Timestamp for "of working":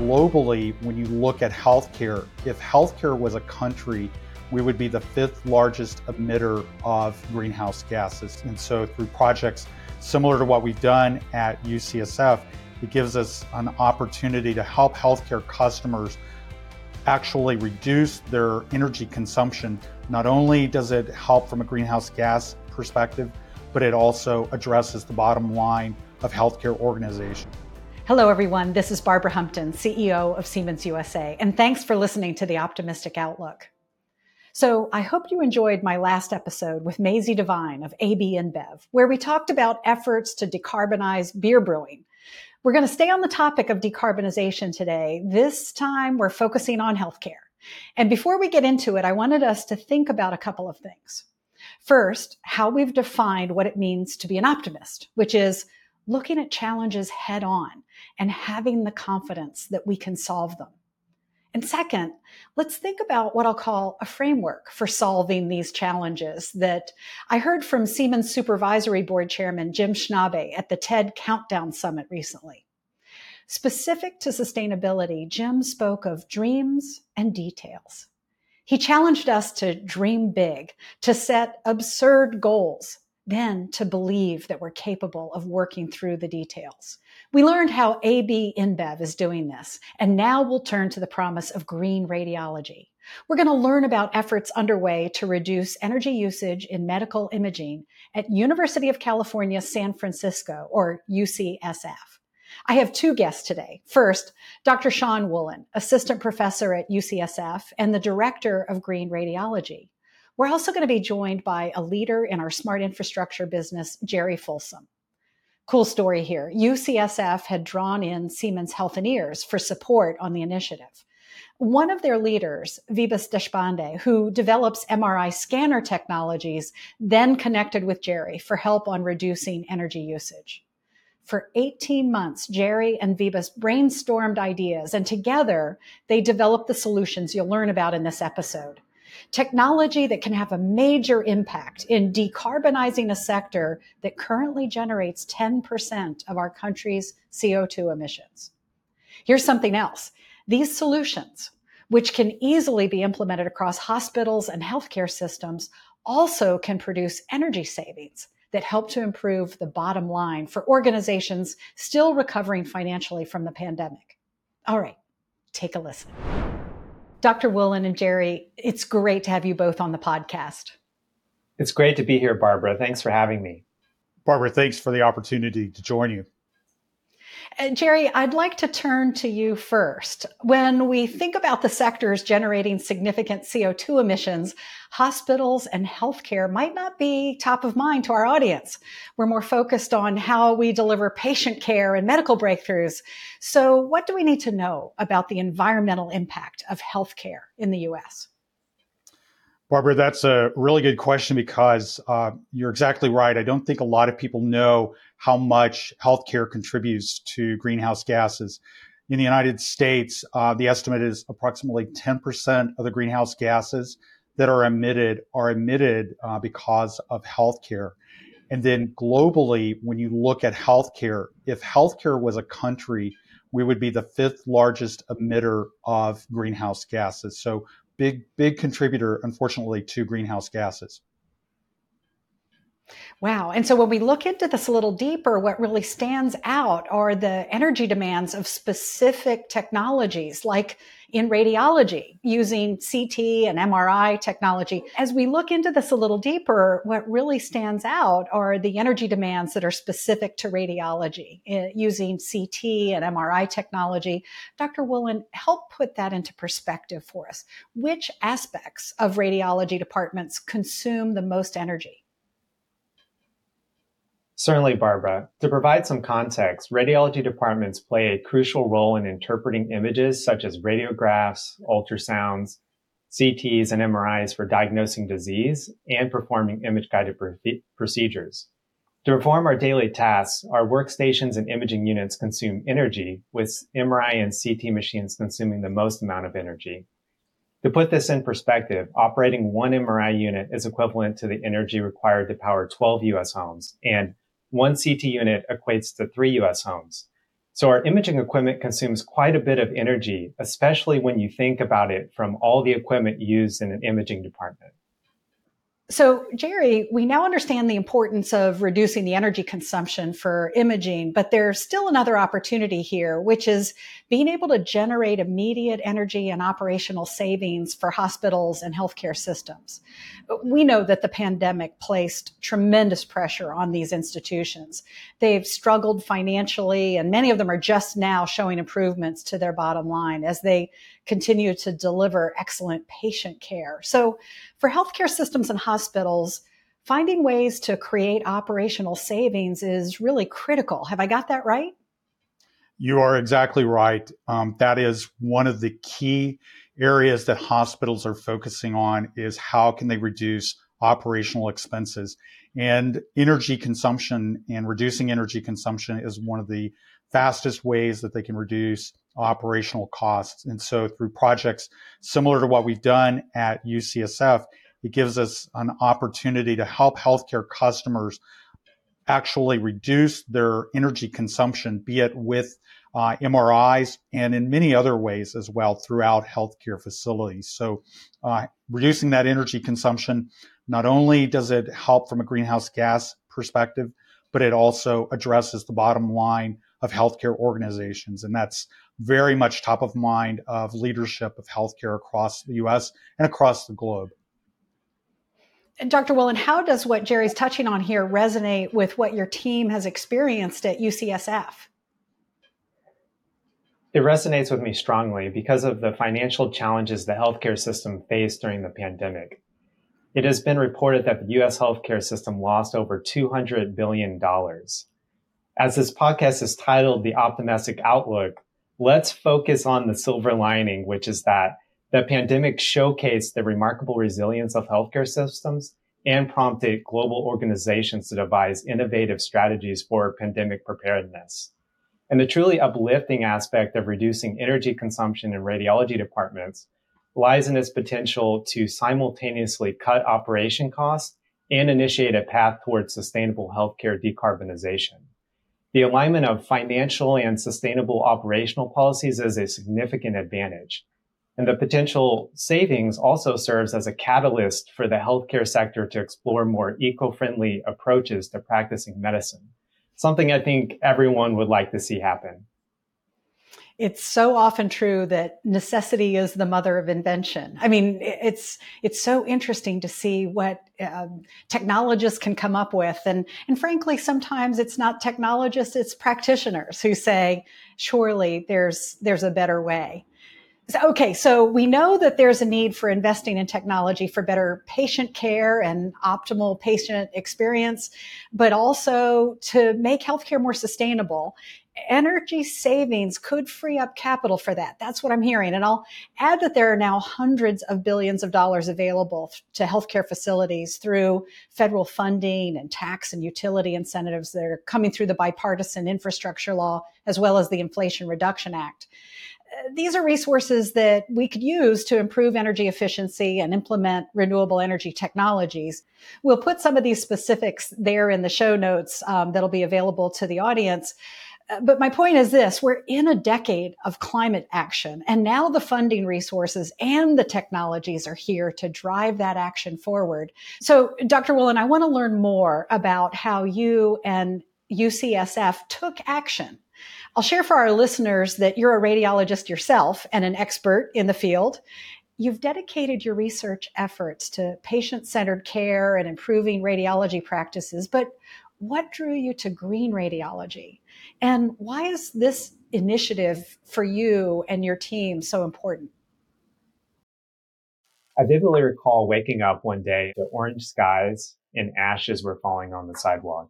85.32-85.90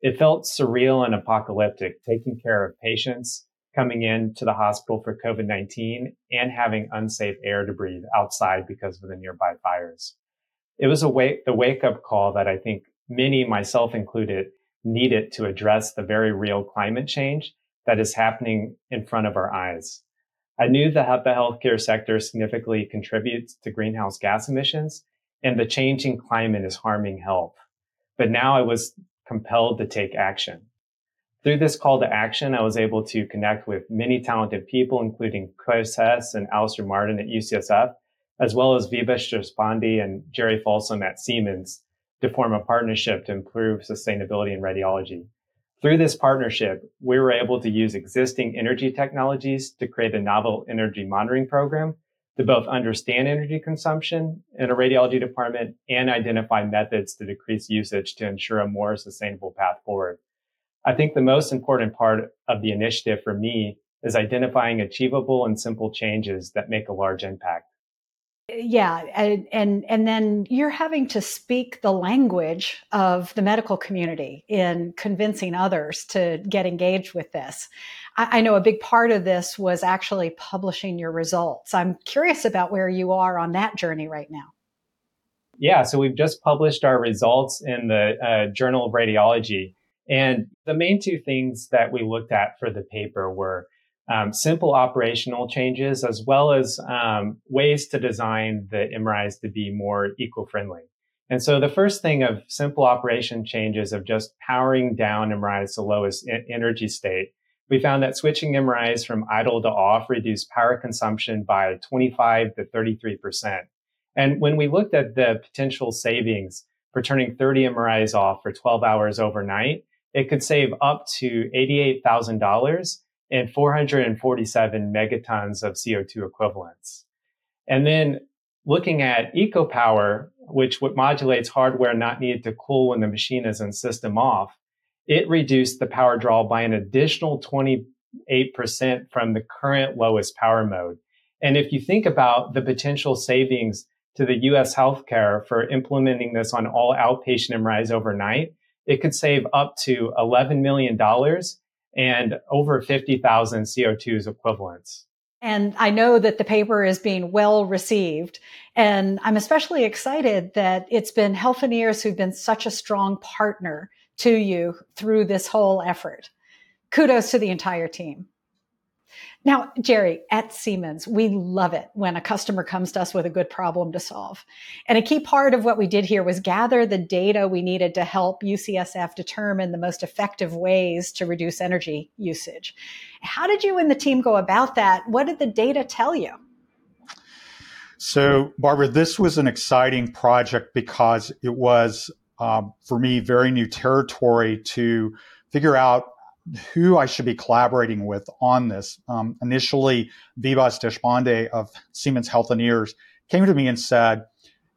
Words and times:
It 0.00 0.18
felt 0.18 0.44
surreal 0.44 1.04
and 1.04 1.14
apocalyptic, 1.14 2.04
taking 2.04 2.38
care 2.40 2.64
of 2.64 2.78
patients 2.80 3.46
coming 3.74 4.02
in 4.02 4.34
to 4.34 4.44
the 4.44 4.52
hospital 4.52 5.02
for 5.02 5.18
COVID-19 5.24 6.14
and 6.32 6.50
having 6.52 6.88
unsafe 6.92 7.36
air 7.44 7.66
to 7.66 7.72
breathe 7.72 8.04
outside 8.16 8.66
because 8.66 9.02
of 9.02 9.08
the 9.08 9.16
nearby 9.16 9.54
fires. 9.62 10.16
It 10.78 10.86
was 10.86 11.02
a 11.02 11.08
wake, 11.08 11.44
the 11.44 11.52
wake 11.52 11.82
up 11.82 12.02
call 12.02 12.32
that 12.34 12.46
I 12.46 12.56
think 12.58 12.84
many, 13.08 13.44
myself 13.44 13.94
included, 13.94 14.46
needed 14.84 15.32
to 15.32 15.46
address 15.46 15.94
the 15.94 16.02
very 16.02 16.32
real 16.32 16.62
climate 16.62 17.08
change 17.08 17.54
that 17.86 17.98
is 17.98 18.14
happening 18.14 18.76
in 18.90 19.06
front 19.06 19.26
of 19.26 19.36
our 19.36 19.52
eyes. 19.52 20.02
I 20.60 20.68
knew 20.68 20.90
that 20.92 21.24
the 21.24 21.30
healthcare 21.30 21.80
sector 21.80 22.20
significantly 22.20 22.86
contributes 22.90 23.56
to 23.62 23.70
greenhouse 23.70 24.18
gas 24.18 24.48
emissions 24.48 25.04
and 25.42 25.58
the 25.58 25.66
changing 25.66 26.18
climate 26.18 26.64
is 26.64 26.76
harming 26.76 27.18
health. 27.18 27.54
But 28.16 28.30
now 28.30 28.56
I 28.56 28.62
was 28.62 28.92
compelled 29.28 29.78
to 29.78 29.86
take 29.86 30.14
action. 30.14 30.62
Through 31.44 31.58
this 31.58 31.76
call 31.76 32.00
to 32.00 32.12
action, 32.12 32.54
I 32.54 32.62
was 32.62 32.76
able 32.76 33.04
to 33.04 33.26
connect 33.26 33.68
with 33.68 33.84
many 33.88 34.20
talented 34.20 34.66
people, 34.66 35.02
including 35.02 35.52
Chris 35.56 35.94
Hess 35.94 36.34
and 36.34 36.48
Alastair 36.52 36.84
Martin 36.84 37.20
at 37.20 37.26
UCSF, 37.26 37.92
as 38.40 38.54
well 38.54 38.74
as 38.74 38.88
Vibhas 38.88 39.30
Deshpande 39.30 40.02
and 40.02 40.24
Jerry 40.32 40.60
Folsom 40.64 41.02
at 41.02 41.20
Siemens 41.20 41.82
to 42.22 42.30
form 42.30 42.52
a 42.52 42.60
partnership 42.60 43.24
to 43.26 43.32
improve 43.32 43.82
sustainability 43.82 44.52
in 44.52 44.60
radiology. 44.60 45.26
Through 45.80 45.98
this 45.98 46.16
partnership, 46.16 46.82
we 47.00 47.20
were 47.20 47.30
able 47.30 47.60
to 47.60 47.70
use 47.70 47.94
existing 47.94 48.58
energy 48.58 48.90
technologies 48.90 49.70
to 49.78 49.86
create 49.86 50.14
a 50.14 50.20
novel 50.20 50.64
energy 50.68 51.04
monitoring 51.04 51.46
program 51.46 51.94
to 52.38 52.44
both 52.44 52.68
understand 52.68 53.26
energy 53.26 53.58
consumption 53.58 54.42
in 54.58 54.70
a 54.70 54.74
radiology 54.74 55.18
department 55.18 55.74
and 55.88 56.08
identify 56.08 56.64
methods 56.64 57.14
to 57.16 57.26
decrease 57.26 57.68
usage 57.68 58.14
to 58.14 58.28
ensure 58.28 58.60
a 58.60 58.68
more 58.68 58.96
sustainable 58.96 59.52
path 59.58 59.78
forward. 59.84 60.18
I 60.86 60.94
think 60.94 61.14
the 61.14 61.20
most 61.20 61.52
important 61.52 61.94
part 61.94 62.32
of 62.46 62.62
the 62.62 62.70
initiative 62.70 63.24
for 63.24 63.34
me 63.34 63.78
is 64.04 64.14
identifying 64.14 64.80
achievable 64.80 65.44
and 65.46 65.58
simple 65.58 65.90
changes 65.92 66.52
that 66.52 66.70
make 66.70 66.88
a 66.88 66.92
large 66.92 67.24
impact 67.24 67.67
yeah 68.48 69.02
and, 69.14 69.46
and 69.52 69.84
and 69.88 70.08
then 70.08 70.46
you're 70.48 70.70
having 70.70 71.06
to 71.08 71.20
speak 71.20 71.80
the 71.82 71.92
language 71.92 72.82
of 72.92 73.34
the 73.34 73.42
medical 73.42 73.76
community 73.76 74.44
in 74.48 74.94
convincing 74.96 75.54
others 75.54 76.04
to 76.06 76.42
get 76.48 76.66
engaged 76.66 77.14
with 77.14 77.30
this. 77.32 77.68
I, 78.16 78.38
I, 78.38 78.40
know 78.40 78.54
a 78.54 78.60
big 78.60 78.80
part 78.80 79.10
of 79.10 79.24
this 79.24 79.58
was 79.58 79.82
actually 79.82 80.30
publishing 80.30 80.98
your 80.98 81.12
results. 81.12 81.74
I'm 81.74 81.98
curious 82.04 82.44
about 82.44 82.72
where 82.72 82.88
you 82.88 83.12
are 83.12 83.38
on 83.38 83.52
that 83.52 83.76
journey 83.76 84.08
right 84.08 84.30
now. 84.30 84.46
Yeah 85.58 85.82
so 85.82 85.98
we've 85.98 86.16
just 86.16 86.40
published 86.42 86.84
our 86.84 86.98
results 86.98 87.62
in 87.64 87.88
the 87.88 88.16
uh, 88.24 88.52
journal 88.52 88.86
of 88.86 88.92
radiology. 88.92 89.74
And 90.08 90.46
the 90.64 90.72
main 90.72 91.00
two 91.02 91.18
things 91.18 91.68
that 91.70 91.92
we 91.92 92.02
looked 92.02 92.32
at 92.32 92.58
for 92.58 92.70
the 92.70 92.82
paper 92.90 93.30
were 93.30 93.66
um, 94.08 94.32
simple 94.32 94.74
operational 94.74 95.48
changes 95.48 96.02
as 96.02 96.22
well 96.26 96.52
as 96.52 96.80
um, 96.88 97.38
ways 97.48 97.88
to 97.88 97.98
design 97.98 98.66
the 98.70 98.88
MRIs 98.96 99.40
to 99.40 99.48
be 99.48 99.70
more 99.70 100.10
eco-friendly. 100.18 100.82
And 101.30 101.42
so 101.42 101.60
the 101.60 101.68
first 101.68 102.00
thing 102.00 102.22
of 102.22 102.42
simple 102.48 102.84
operation 102.84 103.44
changes 103.44 103.92
of 103.92 104.04
just 104.04 104.32
powering 104.40 104.96
down 104.96 105.28
MRIs 105.28 105.74
to 105.74 105.82
lowest 105.82 106.28
energy 106.48 106.88
state, 106.88 107.32
we 107.68 107.78
found 107.78 108.02
that 108.02 108.16
switching 108.16 108.54
MRIs 108.54 109.06
from 109.06 109.26
idle 109.30 109.60
to 109.60 109.68
off 109.68 110.08
reduced 110.08 110.48
power 110.48 110.78
consumption 110.78 111.42
by 111.42 111.78
25 111.86 112.54
to 112.54 112.64
33%. 112.64 113.60
And 114.16 114.40
when 114.40 114.56
we 114.56 114.68
looked 114.68 114.94
at 114.94 115.14
the 115.14 115.40
potential 115.42 115.92
savings 115.92 116.64
for 116.94 117.02
turning 117.02 117.36
30 117.36 117.64
MRIs 117.64 118.14
off 118.14 118.42
for 118.42 118.52
12 118.52 118.82
hours 118.82 119.20
overnight, 119.20 119.84
it 120.14 120.30
could 120.30 120.42
save 120.42 120.72
up 120.80 121.06
to 121.18 121.50
$88,000 121.54 122.96
and 123.30 123.50
447 123.50 124.92
megatons 124.92 125.62
of 125.62 125.74
CO2 125.74 126.26
equivalents. 126.26 127.04
And 127.68 127.86
then 127.86 128.20
looking 128.64 129.02
at 129.02 129.34
EcoPower, 129.34 130.28
which 130.40 130.80
modulates 130.80 131.48
hardware 131.48 131.94
not 131.94 132.20
needed 132.20 132.44
to 132.44 132.52
cool 132.52 132.88
when 132.88 133.00
the 133.00 133.08
machine 133.08 133.46
is 133.46 133.60
in 133.60 133.72
system 133.72 134.16
off, 134.16 134.56
it 135.06 135.28
reduced 135.28 135.78
the 135.78 135.86
power 135.86 136.16
draw 136.16 136.44
by 136.44 136.62
an 136.62 136.72
additional 136.72 137.40
28% 137.40 137.84
from 139.10 139.32
the 139.32 139.42
current 139.60 139.96
lowest 139.96 140.36
power 140.36 140.66
mode. 140.66 140.98
And 141.42 141.56
if 141.56 141.72
you 141.72 141.80
think 141.80 142.04
about 142.04 142.54
the 142.54 142.62
potential 142.62 143.16
savings 143.16 143.86
to 144.16 144.26
the 144.26 144.36
US 144.50 144.74
healthcare 144.74 145.46
for 145.46 145.68
implementing 145.68 146.32
this 146.32 146.52
on 146.52 146.66
all 146.66 146.94
outpatient 146.94 147.52
MRIs 147.52 147.90
overnight, 147.90 148.54
it 148.86 149.00
could 149.00 149.14
save 149.14 149.46
up 149.52 149.76
to 149.84 150.12
$11 150.18 150.60
million 150.60 150.98
and 151.96 152.38
over 152.50 152.80
50,000 152.80 153.62
CO2s 153.62 154.26
equivalents. 154.26 155.06
And 155.40 155.74
I 155.78 155.90
know 155.90 156.18
that 156.18 156.38
the 156.38 156.44
paper 156.44 156.84
is 156.84 156.98
being 156.98 157.30
well 157.30 157.64
received. 157.64 158.40
And 158.74 159.20
I'm 159.22 159.36
especially 159.36 159.84
excited 159.84 160.54
that 160.54 160.86
it's 160.90 161.12
been 161.12 161.34
Healthineers 161.34 162.02
who've 162.02 162.16
been 162.16 162.32
such 162.32 162.66
a 162.66 162.72
strong 162.72 163.18
partner 163.18 163.90
to 164.18 164.34
you 164.34 164.74
through 164.96 165.26
this 165.26 165.46
whole 165.46 165.80
effort. 165.80 166.30
Kudos 166.90 167.30
to 167.30 167.38
the 167.38 167.50
entire 167.50 167.88
team. 167.88 168.26
Now, 169.44 169.72
Jerry, 169.80 170.20
at 170.30 170.52
Siemens, 170.52 171.08
we 171.08 171.28
love 171.28 171.72
it 171.72 171.88
when 171.94 172.16
a 172.16 172.20
customer 172.20 172.62
comes 172.62 172.92
to 172.92 173.00
us 173.00 173.14
with 173.14 173.24
a 173.26 173.30
good 173.30 173.48
problem 173.48 173.92
to 173.92 174.00
solve. 174.00 174.44
And 174.86 174.98
a 174.98 175.02
key 175.02 175.20
part 175.20 175.54
of 175.54 175.64
what 175.64 175.78
we 175.78 175.86
did 175.86 176.04
here 176.04 176.22
was 176.22 176.40
gather 176.40 176.84
the 176.84 176.98
data 176.98 177.48
we 177.48 177.62
needed 177.62 177.94
to 177.94 178.04
help 178.04 178.42
UCSF 178.42 179.14
determine 179.14 179.72
the 179.72 179.78
most 179.78 180.02
effective 180.02 180.54
ways 180.54 181.12
to 181.12 181.26
reduce 181.26 181.60
energy 181.60 182.10
usage. 182.16 182.74
How 183.20 183.46
did 183.46 183.64
you 183.64 183.78
and 183.78 183.90
the 183.90 183.94
team 183.94 184.20
go 184.20 184.36
about 184.36 184.74
that? 184.74 185.02
What 185.08 185.26
did 185.26 185.38
the 185.38 185.46
data 185.46 185.84
tell 185.84 186.14
you? 186.14 186.32
So, 187.98 188.52
Barbara, 188.58 188.88
this 188.88 189.18
was 189.18 189.38
an 189.38 189.48
exciting 189.48 190.12
project 190.12 190.72
because 190.72 191.32
it 191.42 191.54
was, 191.54 192.10
um, 192.38 192.72
for 192.84 192.98
me, 192.98 193.18
very 193.18 193.50
new 193.50 193.66
territory 193.66 194.62
to 194.66 195.16
figure 195.50 195.74
out 195.74 196.04
who 196.72 196.98
I 196.98 197.06
should 197.06 197.24
be 197.24 197.34
collaborating 197.34 198.06
with 198.06 198.28
on 198.40 198.68
this. 198.68 199.00
Um, 199.08 199.36
initially, 199.42 200.10
Vibhas 200.40 200.80
Deshpande 200.80 201.48
of 201.48 201.70
Siemens 201.92 202.28
Healthineers 202.28 202.94
came 203.28 203.46
to 203.46 203.54
me 203.54 203.68
and 203.68 203.78
said, 203.78 204.24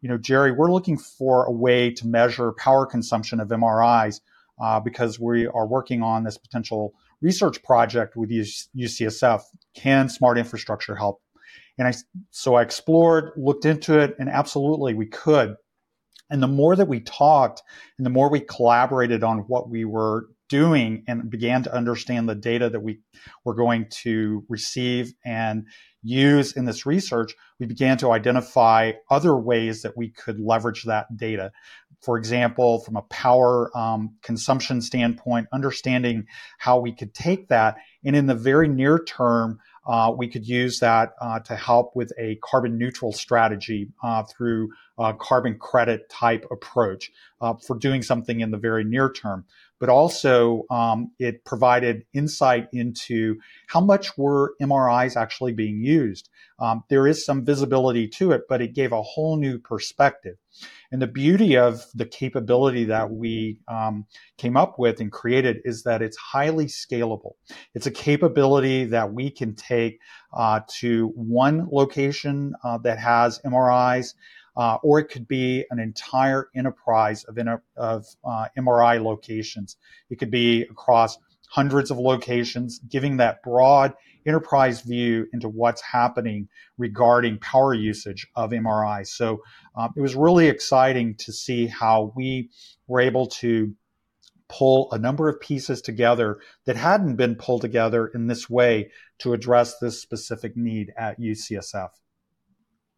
you 0.01 0.09
know, 0.09 0.17
Jerry, 0.17 0.51
we're 0.51 0.71
looking 0.71 0.97
for 0.97 1.45
a 1.45 1.51
way 1.51 1.91
to 1.91 2.07
measure 2.07 2.53
power 2.53 2.85
consumption 2.85 3.39
of 3.39 3.49
MRIs 3.49 4.19
uh, 4.61 4.79
because 4.79 5.19
we 5.19 5.47
are 5.47 5.67
working 5.67 6.01
on 6.01 6.23
this 6.23 6.37
potential 6.37 6.93
research 7.21 7.63
project 7.63 8.15
with 8.15 8.31
UCSF. 8.31 9.41
Can 9.75 10.09
smart 10.09 10.37
infrastructure 10.37 10.95
help? 10.95 11.21
And 11.77 11.87
I, 11.87 11.93
so 12.31 12.55
I 12.55 12.63
explored, 12.63 13.31
looked 13.37 13.65
into 13.65 13.99
it, 13.99 14.15
and 14.19 14.29
absolutely 14.29 14.93
we 14.93 15.05
could. 15.05 15.55
And 16.29 16.41
the 16.41 16.47
more 16.47 16.75
that 16.75 16.87
we 16.87 17.01
talked 17.01 17.61
and 17.97 18.05
the 18.05 18.09
more 18.11 18.29
we 18.29 18.39
collaborated 18.39 19.23
on 19.23 19.39
what 19.39 19.69
we 19.69 19.85
were 19.85 20.27
doing 20.51 21.05
and 21.07 21.29
began 21.29 21.63
to 21.63 21.73
understand 21.73 22.27
the 22.27 22.35
data 22.35 22.69
that 22.69 22.81
we 22.81 22.99
were 23.45 23.55
going 23.55 23.87
to 24.03 24.43
receive 24.49 25.13
and 25.23 25.65
use 26.03 26.51
in 26.57 26.65
this 26.65 26.85
research, 26.85 27.33
we 27.57 27.65
began 27.65 27.97
to 27.97 28.11
identify 28.11 28.91
other 29.09 29.33
ways 29.35 29.81
that 29.83 29.95
we 29.95 30.09
could 30.09 30.41
leverage 30.41 30.83
that 30.83 31.05
data. 31.15 31.53
For 32.01 32.17
example, 32.17 32.79
from 32.79 32.97
a 32.97 33.01
power 33.03 33.71
um, 33.77 34.15
consumption 34.23 34.81
standpoint, 34.81 35.47
understanding 35.53 36.25
how 36.57 36.79
we 36.79 36.93
could 36.93 37.13
take 37.13 37.47
that 37.47 37.77
and 38.03 38.15
in 38.15 38.25
the 38.25 38.35
very 38.35 38.67
near 38.67 38.99
term, 38.99 39.59
uh, 39.87 40.11
we 40.15 40.27
could 40.27 40.45
use 40.45 40.79
that 40.79 41.13
uh, 41.21 41.39
to 41.39 41.55
help 41.55 41.95
with 41.95 42.11
a 42.19 42.37
carbon 42.43 42.77
neutral 42.77 43.13
strategy 43.13 43.89
uh, 44.03 44.23
through 44.23 44.69
a 44.99 45.13
carbon 45.13 45.57
credit 45.57 46.09
type 46.09 46.45
approach 46.51 47.11
uh, 47.39 47.53
for 47.65 47.77
doing 47.77 48.01
something 48.01 48.41
in 48.41 48.51
the 48.51 48.57
very 48.57 48.83
near 48.83 49.11
term 49.11 49.45
but 49.81 49.89
also 49.89 50.63
um, 50.69 51.11
it 51.17 51.43
provided 51.43 52.05
insight 52.13 52.67
into 52.71 53.35
how 53.67 53.81
much 53.81 54.15
were 54.15 54.53
MRIs 54.61 55.17
actually 55.17 55.53
being 55.53 55.83
used. 55.83 56.29
Um, 56.59 56.83
there 56.89 57.07
is 57.07 57.25
some 57.25 57.43
visibility 57.43 58.07
to 58.09 58.31
it, 58.31 58.43
but 58.47 58.61
it 58.61 58.75
gave 58.75 58.91
a 58.91 59.01
whole 59.01 59.37
new 59.37 59.57
perspective. 59.57 60.35
And 60.91 61.01
the 61.01 61.07
beauty 61.07 61.57
of 61.57 61.83
the 61.95 62.05
capability 62.05 62.83
that 62.85 63.09
we 63.09 63.57
um, 63.67 64.05
came 64.37 64.55
up 64.55 64.77
with 64.77 64.99
and 64.99 65.11
created 65.11 65.57
is 65.65 65.81
that 65.83 66.03
it's 66.03 66.17
highly 66.17 66.67
scalable. 66.67 67.31
It's 67.73 67.87
a 67.87 67.91
capability 67.91 68.85
that 68.85 69.11
we 69.11 69.31
can 69.31 69.55
take 69.55 69.99
uh, 70.31 70.59
to 70.79 71.07
one 71.15 71.67
location 71.71 72.53
uh, 72.63 72.77
that 72.79 72.99
has 72.99 73.39
MRIs 73.43 74.13
uh, 74.55 74.77
or 74.83 74.99
it 74.99 75.05
could 75.05 75.27
be 75.27 75.65
an 75.71 75.79
entire 75.79 76.49
enterprise 76.55 77.23
of, 77.25 77.37
of 77.77 78.05
uh, 78.23 78.47
MRI 78.57 79.03
locations. 79.03 79.77
It 80.09 80.19
could 80.19 80.31
be 80.31 80.63
across 80.63 81.17
hundreds 81.49 81.91
of 81.91 81.97
locations, 81.97 82.79
giving 82.79 83.17
that 83.17 83.43
broad 83.43 83.93
enterprise 84.25 84.81
view 84.81 85.27
into 85.33 85.49
what's 85.49 85.81
happening 85.81 86.47
regarding 86.77 87.39
power 87.39 87.73
usage 87.73 88.27
of 88.35 88.51
MRI. 88.51 89.05
So 89.05 89.41
um, 89.75 89.91
it 89.95 90.01
was 90.01 90.15
really 90.15 90.47
exciting 90.47 91.15
to 91.19 91.33
see 91.33 91.67
how 91.67 92.13
we 92.15 92.49
were 92.87 93.01
able 93.01 93.27
to 93.27 93.73
pull 94.47 94.91
a 94.91 94.97
number 94.97 95.29
of 95.29 95.39
pieces 95.39 95.81
together 95.81 96.39
that 96.65 96.75
hadn't 96.75 97.15
been 97.15 97.35
pulled 97.35 97.61
together 97.61 98.07
in 98.07 98.27
this 98.27 98.49
way 98.49 98.91
to 99.19 99.33
address 99.33 99.77
this 99.79 100.01
specific 100.01 100.57
need 100.57 100.91
at 100.97 101.19
UCSF. 101.19 101.89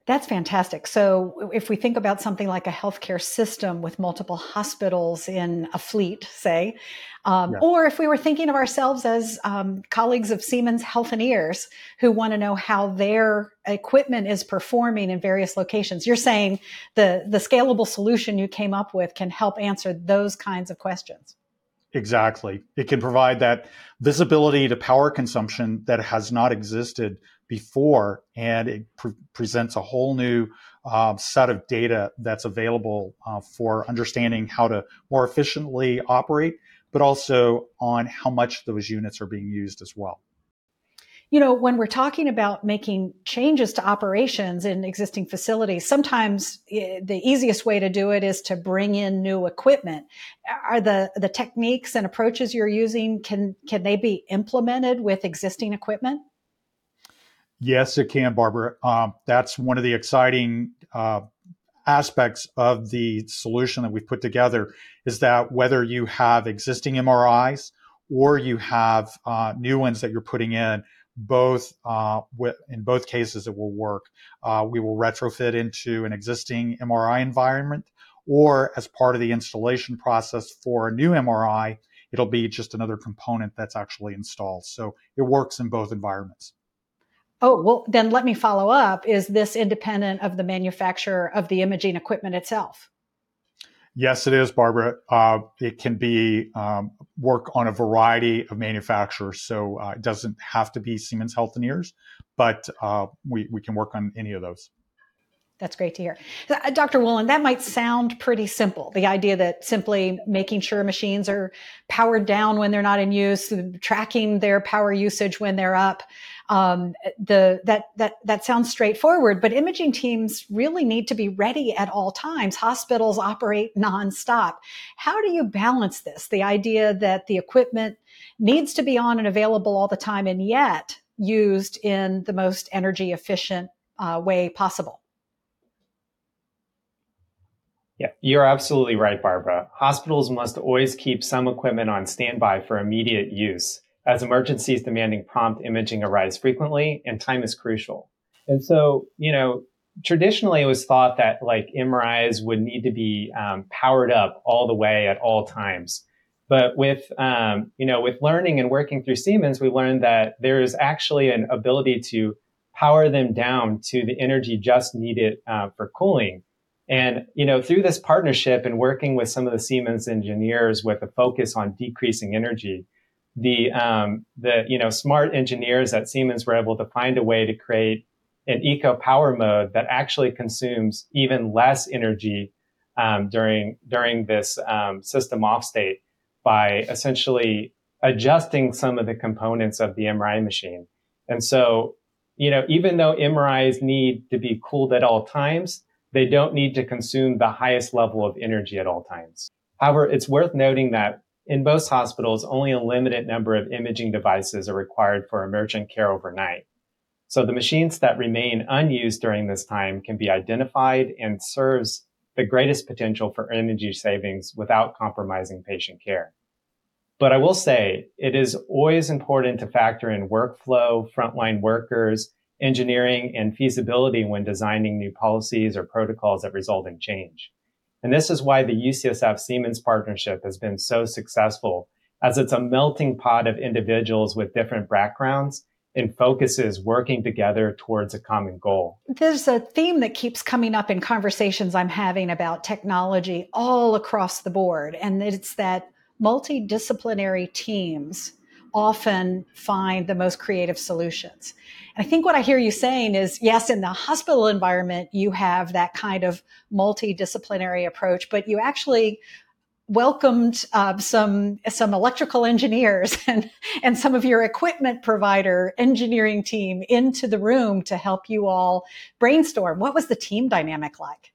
That's 0.05 0.27
fantastic. 0.27 0.85
So, 0.85 1.49
if 1.53 1.69
we 1.69 1.77
think 1.77 1.95
about 1.95 2.21
something 2.21 2.47
like 2.47 2.67
a 2.67 2.71
healthcare 2.71 3.21
system 3.21 3.81
with 3.81 3.99
multiple 3.99 4.35
hospitals 4.35 5.29
in 5.29 5.69
a 5.73 5.79
fleet, 5.79 6.27
say, 6.29 6.75
um, 7.23 7.53
yeah. 7.53 7.59
or 7.61 7.85
if 7.85 7.99
we 7.99 8.07
were 8.07 8.17
thinking 8.17 8.49
of 8.49 8.55
ourselves 8.55 9.05
as 9.05 9.39
um, 9.45 9.81
colleagues 9.91 10.29
of 10.29 10.43
Siemens 10.43 10.83
Healthineers 10.83 11.67
who 11.99 12.11
want 12.11 12.33
to 12.33 12.37
know 12.37 12.53
how 12.53 12.87
their 12.87 13.53
equipment 13.65 14.27
is 14.27 14.43
performing 14.43 15.09
in 15.09 15.21
various 15.21 15.55
locations, 15.55 16.05
you're 16.05 16.17
saying 16.17 16.59
the 16.95 17.23
the 17.29 17.37
scalable 17.37 17.87
solution 17.87 18.37
you 18.37 18.49
came 18.49 18.73
up 18.73 18.93
with 18.93 19.15
can 19.15 19.29
help 19.29 19.57
answer 19.57 19.93
those 19.93 20.35
kinds 20.35 20.69
of 20.69 20.79
questions. 20.79 21.37
Exactly. 21.93 22.61
It 22.75 22.89
can 22.89 22.99
provide 22.99 23.39
that 23.39 23.67
visibility 24.01 24.67
to 24.67 24.75
power 24.75 25.09
consumption 25.11 25.83
that 25.85 26.01
has 26.01 26.31
not 26.31 26.51
existed 26.51 27.17
before, 27.53 28.23
and 28.35 28.67
it 28.67 28.85
pre- 28.97 29.13
presents 29.33 29.75
a 29.75 29.81
whole 29.81 30.15
new 30.15 30.47
uh, 30.85 31.15
set 31.17 31.51
of 31.51 31.67
data 31.67 32.11
that's 32.17 32.45
available 32.45 33.15
uh, 33.27 33.39
for 33.41 33.87
understanding 33.87 34.47
how 34.47 34.67
to 34.67 34.83
more 35.11 35.23
efficiently 35.23 36.01
operate, 36.07 36.55
but 36.91 37.03
also 37.03 37.67
on 37.79 38.07
how 38.07 38.31
much 38.31 38.65
those 38.65 38.89
units 38.89 39.21
are 39.21 39.27
being 39.27 39.49
used 39.49 39.83
as 39.83 39.93
well 39.95 40.19
you 41.29 41.39
know, 41.39 41.51
when 41.51 41.77
we're 41.77 41.87
talking 41.87 42.27
about 42.27 42.63
making 42.63 43.11
changes 43.25 43.73
to 43.73 43.83
operations 43.83 44.65
in 44.65 44.83
existing 44.83 45.25
facilities, 45.25 45.87
sometimes 45.87 46.59
eh, 46.71 46.99
the 47.03 47.17
easiest 47.27 47.65
way 47.65 47.79
to 47.79 47.89
do 47.89 48.11
it 48.11 48.23
is 48.23 48.39
to 48.43 48.55
bring 48.55 48.93
in 48.93 49.23
new 49.23 49.47
equipment. 49.47 50.05
Are 50.69 50.79
the, 50.79 51.11
the 51.15 51.29
techniques 51.29 51.95
and 51.95 52.05
approaches 52.05 52.53
you're 52.53 52.67
using, 52.67 53.23
can, 53.23 53.55
can 53.67 53.81
they 53.81 53.95
be 53.95 54.25
implemented 54.29 54.99
with 54.99 55.25
existing 55.25 55.73
equipment? 55.73 56.21
Yes, 57.65 57.97
it 57.97 58.09
can, 58.09 58.33
Barbara. 58.33 58.75
Um, 58.83 59.13
that's 59.25 59.57
one 59.57 59.77
of 59.77 59.85
the 59.85 59.93
exciting 59.93 60.71
uh, 60.93 61.21
aspects 61.87 62.45
of 62.57 62.89
the 62.89 63.25
solution 63.27 63.83
that 63.83 63.91
we've 63.93 64.05
put 64.05 64.19
together 64.19 64.73
is 65.05 65.19
that 65.19 65.49
whether 65.49 65.81
you 65.81 66.05
have 66.07 66.45
existing 66.45 66.95
MRIs 66.95 67.71
or 68.13 68.37
you 68.37 68.57
have 68.57 69.11
uh, 69.25 69.53
new 69.57 69.79
ones 69.79 70.01
that 70.01 70.11
you're 70.11 70.19
putting 70.19 70.51
in, 70.51 70.83
both 71.15 71.71
uh, 71.85 72.19
in 72.67 72.83
both 72.83 73.07
cases 73.07 73.47
it 73.47 73.55
will 73.55 73.71
work. 73.71 74.07
Uh, 74.43 74.67
we 74.69 74.81
will 74.81 74.97
retrofit 74.97 75.53
into 75.53 76.03
an 76.03 76.11
existing 76.11 76.77
MRI 76.81 77.21
environment, 77.21 77.85
or 78.27 78.73
as 78.75 78.89
part 78.89 79.15
of 79.15 79.21
the 79.21 79.31
installation 79.31 79.95
process 79.97 80.51
for 80.61 80.89
a 80.89 80.91
new 80.91 81.11
MRI, 81.11 81.77
it'll 82.11 82.25
be 82.25 82.49
just 82.49 82.73
another 82.73 82.97
component 82.97 83.53
that's 83.55 83.77
actually 83.77 84.15
installed. 84.15 84.65
So 84.65 84.95
it 85.15 85.21
works 85.21 85.61
in 85.61 85.69
both 85.69 85.93
environments. 85.93 86.51
Oh, 87.45 87.61
well, 87.61 87.85
then 87.89 88.09
let 88.09 88.23
me 88.23 88.33
follow 88.33 88.69
up. 88.69 89.05
Is 89.05 89.27
this 89.27 89.57
independent 89.57 90.21
of 90.21 90.37
the 90.37 90.45
manufacturer 90.45 91.29
of 91.35 91.49
the 91.49 91.61
imaging 91.61 91.97
equipment 91.97 92.35
itself? 92.35 92.89
Yes, 93.95 94.27
it 94.27 94.33
is, 94.33 94.49
Barbara. 94.49 94.95
Uh, 95.09 95.39
it 95.59 95.77
can 95.77 95.95
be 95.97 96.51
um, 96.55 96.91
work 97.19 97.53
on 97.53 97.67
a 97.67 97.71
variety 97.73 98.47
of 98.47 98.57
manufacturers, 98.57 99.41
so 99.41 99.77
uh, 99.79 99.89
it 99.89 100.01
doesn't 100.01 100.37
have 100.41 100.71
to 100.71 100.79
be 100.79 100.97
Siemens 100.97 101.35
Healthineers, 101.35 101.91
but 102.37 102.67
uh, 102.81 103.07
we 103.27 103.49
we 103.51 103.61
can 103.61 103.75
work 103.75 103.93
on 103.93 104.13
any 104.15 104.31
of 104.31 104.41
those. 104.41 104.69
That's 105.59 105.75
great 105.75 105.95
to 105.95 106.01
hear. 106.01 106.17
Uh, 106.49 106.71
Dr. 106.71 106.99
Woolen, 106.99 107.27
that 107.27 107.41
might 107.41 107.61
sound 107.61 108.19
pretty 108.19 108.47
simple. 108.47 108.91
The 108.95 109.05
idea 109.05 109.37
that 109.37 109.63
simply 109.63 110.19
making 110.27 110.61
sure 110.61 110.83
machines 110.83 111.29
are 111.29 111.51
powered 111.87 112.25
down 112.25 112.57
when 112.57 112.71
they're 112.71 112.81
not 112.81 112.99
in 112.99 113.11
use, 113.11 113.53
tracking 113.79 114.39
their 114.39 114.61
power 114.61 114.91
usage 114.91 115.39
when 115.39 115.55
they're 115.55 115.75
up. 115.75 116.03
Um, 116.49 116.93
the, 117.19 117.61
that, 117.65 117.85
that, 117.97 118.13
that 118.25 118.43
sounds 118.43 118.71
straightforward, 118.71 119.41
but 119.41 119.53
imaging 119.53 119.91
teams 119.91 120.45
really 120.49 120.83
need 120.83 121.07
to 121.07 121.15
be 121.15 121.29
ready 121.29 121.73
at 121.75 121.89
all 121.89 122.11
times. 122.11 122.55
Hospitals 122.55 123.17
operate 123.17 123.75
nonstop. 123.75 124.55
How 124.97 125.21
do 125.21 125.31
you 125.31 125.45
balance 125.45 126.01
this? 126.01 126.27
The 126.27 126.43
idea 126.43 126.95
that 126.95 127.27
the 127.27 127.37
equipment 127.37 127.97
needs 128.39 128.73
to 128.73 128.81
be 128.81 128.97
on 128.97 129.19
and 129.19 129.27
available 129.27 129.77
all 129.77 129.87
the 129.87 129.95
time 129.95 130.27
and 130.27 130.45
yet 130.45 130.99
used 131.17 131.77
in 131.83 132.23
the 132.23 132.33
most 132.33 132.67
energy 132.71 133.11
efficient 133.11 133.69
uh, 133.99 134.19
way 134.23 134.49
possible. 134.49 135.02
Yeah, 138.03 138.09
you're 138.19 138.45
absolutely 138.45 138.97
right, 138.97 139.21
Barbara. 139.21 139.69
Hospitals 139.73 140.29
must 140.29 140.57
always 140.57 140.93
keep 140.93 141.23
some 141.23 141.47
equipment 141.47 141.89
on 141.89 142.05
standby 142.05 142.59
for 142.59 142.77
immediate 142.77 143.31
use, 143.31 143.79
as 144.05 144.21
emergencies 144.21 144.83
demanding 144.83 145.23
prompt 145.23 145.61
imaging 145.63 146.03
arise 146.03 146.37
frequently 146.37 147.01
and 147.05 147.21
time 147.21 147.43
is 147.43 147.55
crucial. 147.55 148.11
And 148.45 148.61
so, 148.61 149.05
you 149.15 149.31
know, 149.31 149.63
traditionally 150.03 150.63
it 150.63 150.65
was 150.65 150.83
thought 150.83 151.15
that 151.15 151.37
like 151.41 151.69
MRIs 151.79 152.43
would 152.43 152.59
need 152.61 152.81
to 152.81 152.91
be 152.91 153.31
um, 153.39 153.67
powered 153.69 154.11
up 154.11 154.43
all 154.45 154.67
the 154.67 154.73
way 154.73 155.07
at 155.07 155.17
all 155.19 155.45
times. 155.45 156.03
But 156.49 156.75
with, 156.75 157.09
um, 157.17 157.71
you 157.77 157.85
know, 157.85 158.01
with 158.01 158.17
learning 158.21 158.59
and 158.59 158.69
working 158.69 159.01
through 159.01 159.15
Siemens, 159.15 159.61
we 159.61 159.69
learned 159.69 160.03
that 160.03 160.33
there 160.41 160.61
is 160.61 160.75
actually 160.77 161.29
an 161.29 161.47
ability 161.49 162.01
to 162.09 162.35
power 162.75 163.07
them 163.07 163.31
down 163.33 163.79
to 163.85 164.05
the 164.05 164.19
energy 164.19 164.57
just 164.57 164.93
needed 164.93 165.37
uh, 165.47 165.69
for 165.77 165.89
cooling 165.95 166.43
and, 166.93 167.25
you 167.33 167.43
know, 167.43 167.59
through 167.59 167.81
this 167.81 167.97
partnership 167.97 168.67
and 168.67 168.77
working 168.77 169.15
with 169.15 169.27
some 169.27 169.47
of 169.47 169.51
the 169.51 169.57
Siemens 169.57 170.07
engineers 170.07 170.83
with 170.83 171.01
a 171.01 171.07
focus 171.07 171.55
on 171.55 171.73
decreasing 171.73 172.35
energy, 172.35 172.85
the, 173.35 173.71
um, 173.71 174.27
the, 174.37 174.63
you 174.67 174.77
know, 174.77 174.91
smart 174.91 175.33
engineers 175.33 175.91
at 175.91 176.07
Siemens 176.07 176.45
were 176.45 176.55
able 176.55 176.77
to 176.77 176.85
find 176.85 177.17
a 177.17 177.23
way 177.23 177.47
to 177.47 177.55
create 177.55 178.05
an 178.45 178.63
eco 178.63 178.93
power 178.93 179.35
mode 179.35 179.73
that 179.73 179.87
actually 179.89 180.31
consumes 180.31 181.07
even 181.13 181.51
less 181.51 181.89
energy 181.91 182.53
um, 182.95 183.27
during, 183.27 183.75
during 183.87 184.27
this 184.27 184.59
um, 184.67 185.01
system 185.01 185.43
off 185.43 185.63
state 185.63 186.03
by 186.43 186.85
essentially 186.87 187.73
adjusting 188.03 188.71
some 188.71 188.99
of 188.99 189.07
the 189.07 189.15
components 189.15 189.79
of 189.79 189.95
the 189.95 190.03
MRI 190.03 190.43
machine. 190.43 190.85
And 191.27 191.43
so, 191.43 191.95
you 192.35 192.51
know, 192.51 192.65
even 192.69 192.97
though 192.97 193.15
MRIs 193.15 193.81
need 193.81 194.29
to 194.29 194.37
be 194.37 194.61
cooled 194.63 194.93
at 194.93 195.03
all 195.03 195.25
times, 195.25 195.83
they 196.13 196.25
don't 196.25 196.53
need 196.53 196.75
to 196.75 196.85
consume 196.85 197.37
the 197.37 197.49
highest 197.49 197.93
level 197.93 198.25
of 198.25 198.37
energy 198.39 198.77
at 198.77 198.87
all 198.87 199.03
times. 199.03 199.49
However, 199.77 200.05
it's 200.05 200.29
worth 200.29 200.53
noting 200.53 200.91
that 200.91 201.21
in 201.45 201.63
most 201.63 201.89
hospitals, 201.89 202.45
only 202.45 202.71
a 202.71 202.79
limited 202.79 203.27
number 203.27 203.55
of 203.55 203.71
imaging 203.71 204.11
devices 204.11 204.69
are 204.69 204.75
required 204.75 205.27
for 205.29 205.43
emergent 205.43 205.89
care 205.89 206.11
overnight. 206.11 206.65
So 207.27 207.45
the 207.45 207.51
machines 207.51 207.99
that 207.99 208.17
remain 208.17 208.65
unused 208.69 209.21
during 209.21 209.47
this 209.47 209.65
time 209.65 210.01
can 210.01 210.15
be 210.17 210.29
identified 210.29 211.13
and 211.19 211.43
serves 211.43 212.05
the 212.35 212.45
greatest 212.45 212.87
potential 212.87 213.31
for 213.33 213.51
energy 213.51 213.91
savings 213.91 214.53
without 214.55 214.97
compromising 214.97 215.63
patient 215.63 215.99
care. 216.03 216.31
But 217.19 217.31
I 217.31 217.37
will 217.37 217.53
say 217.53 218.07
it 218.17 218.35
is 218.35 218.55
always 218.69 219.09
important 219.09 219.59
to 219.59 219.67
factor 219.67 220.09
in 220.09 220.29
workflow, 220.29 221.11
frontline 221.11 221.61
workers, 221.61 222.29
engineering 222.63 223.33
and 223.35 223.55
feasibility 223.55 224.23
when 224.23 224.43
designing 224.43 224.97
new 224.97 225.11
policies 225.11 225.77
or 225.77 225.83
protocols 225.83 226.41
that 226.41 226.53
result 226.53 226.87
in 226.87 226.99
change. 226.99 227.51
And 228.01 228.11
this 228.11 228.29
is 228.29 228.41
why 228.41 228.63
the 228.63 228.73
UCSF 228.73 229.39
Siemens 229.39 229.79
partnership 229.79 230.41
has 230.43 230.57
been 230.57 230.79
so 230.79 231.05
successful 231.05 231.89
as 232.23 232.37
it's 232.37 232.53
a 232.53 232.59
melting 232.59 233.17
pot 233.17 233.47
of 233.47 233.57
individuals 233.57 234.35
with 234.35 234.53
different 234.53 234.89
backgrounds 234.89 235.65
and 235.95 236.15
focuses 236.15 236.83
working 236.83 237.23
together 237.23 237.75
towards 237.77 238.13
a 238.13 238.19
common 238.19 238.57
goal. 238.57 238.99
There's 239.07 239.47
a 239.47 239.59
theme 239.59 239.99
that 239.99 240.15
keeps 240.15 240.41
coming 240.41 240.73
up 240.73 240.89
in 240.89 241.01
conversations 241.01 241.75
I'm 241.75 241.89
having 241.89 242.29
about 242.29 242.63
technology 242.63 243.49
all 243.53 243.95
across 243.95 244.41
the 244.41 244.49
board, 244.49 244.95
and 244.95 245.21
it's 245.21 245.55
that 245.55 245.89
multidisciplinary 246.21 247.51
teams 247.53 248.33
often 248.73 249.45
find 249.53 250.07
the 250.07 250.15
most 250.15 250.39
creative 250.39 250.77
solutions. 250.77 251.53
And 251.95 252.05
I 252.05 252.09
think 252.09 252.25
what 252.25 252.35
I 252.35 252.41
hear 252.41 252.57
you 252.57 252.71
saying 252.71 253.15
is 253.15 253.39
yes, 253.41 253.69
in 253.69 253.81
the 253.81 253.87
hospital 253.87 254.47
environment, 254.47 255.09
you 255.11 255.31
have 255.31 255.73
that 255.73 255.93
kind 255.93 256.23
of 256.23 256.41
multidisciplinary 256.71 257.85
approach, 257.85 258.29
but 258.29 258.47
you 258.47 258.59
actually 258.59 259.19
welcomed 259.87 260.65
uh, 260.73 260.97
some 260.97 261.59
some 261.67 261.93
electrical 261.93 262.45
engineers 262.45 263.17
and 263.27 263.49
and 263.83 263.97
some 263.97 264.15
of 264.15 264.25
your 264.25 264.43
equipment 264.43 265.03
provider 265.03 265.73
engineering 265.77 266.43
team 266.43 266.83
into 266.89 267.27
the 267.27 267.39
room 267.39 267.81
to 267.83 267.97
help 267.97 268.29
you 268.29 268.47
all 268.47 268.85
brainstorm. 269.19 269.79
What 269.79 269.93
was 269.93 270.07
the 270.07 270.15
team 270.15 270.49
dynamic 270.49 270.99
like? 270.99 271.32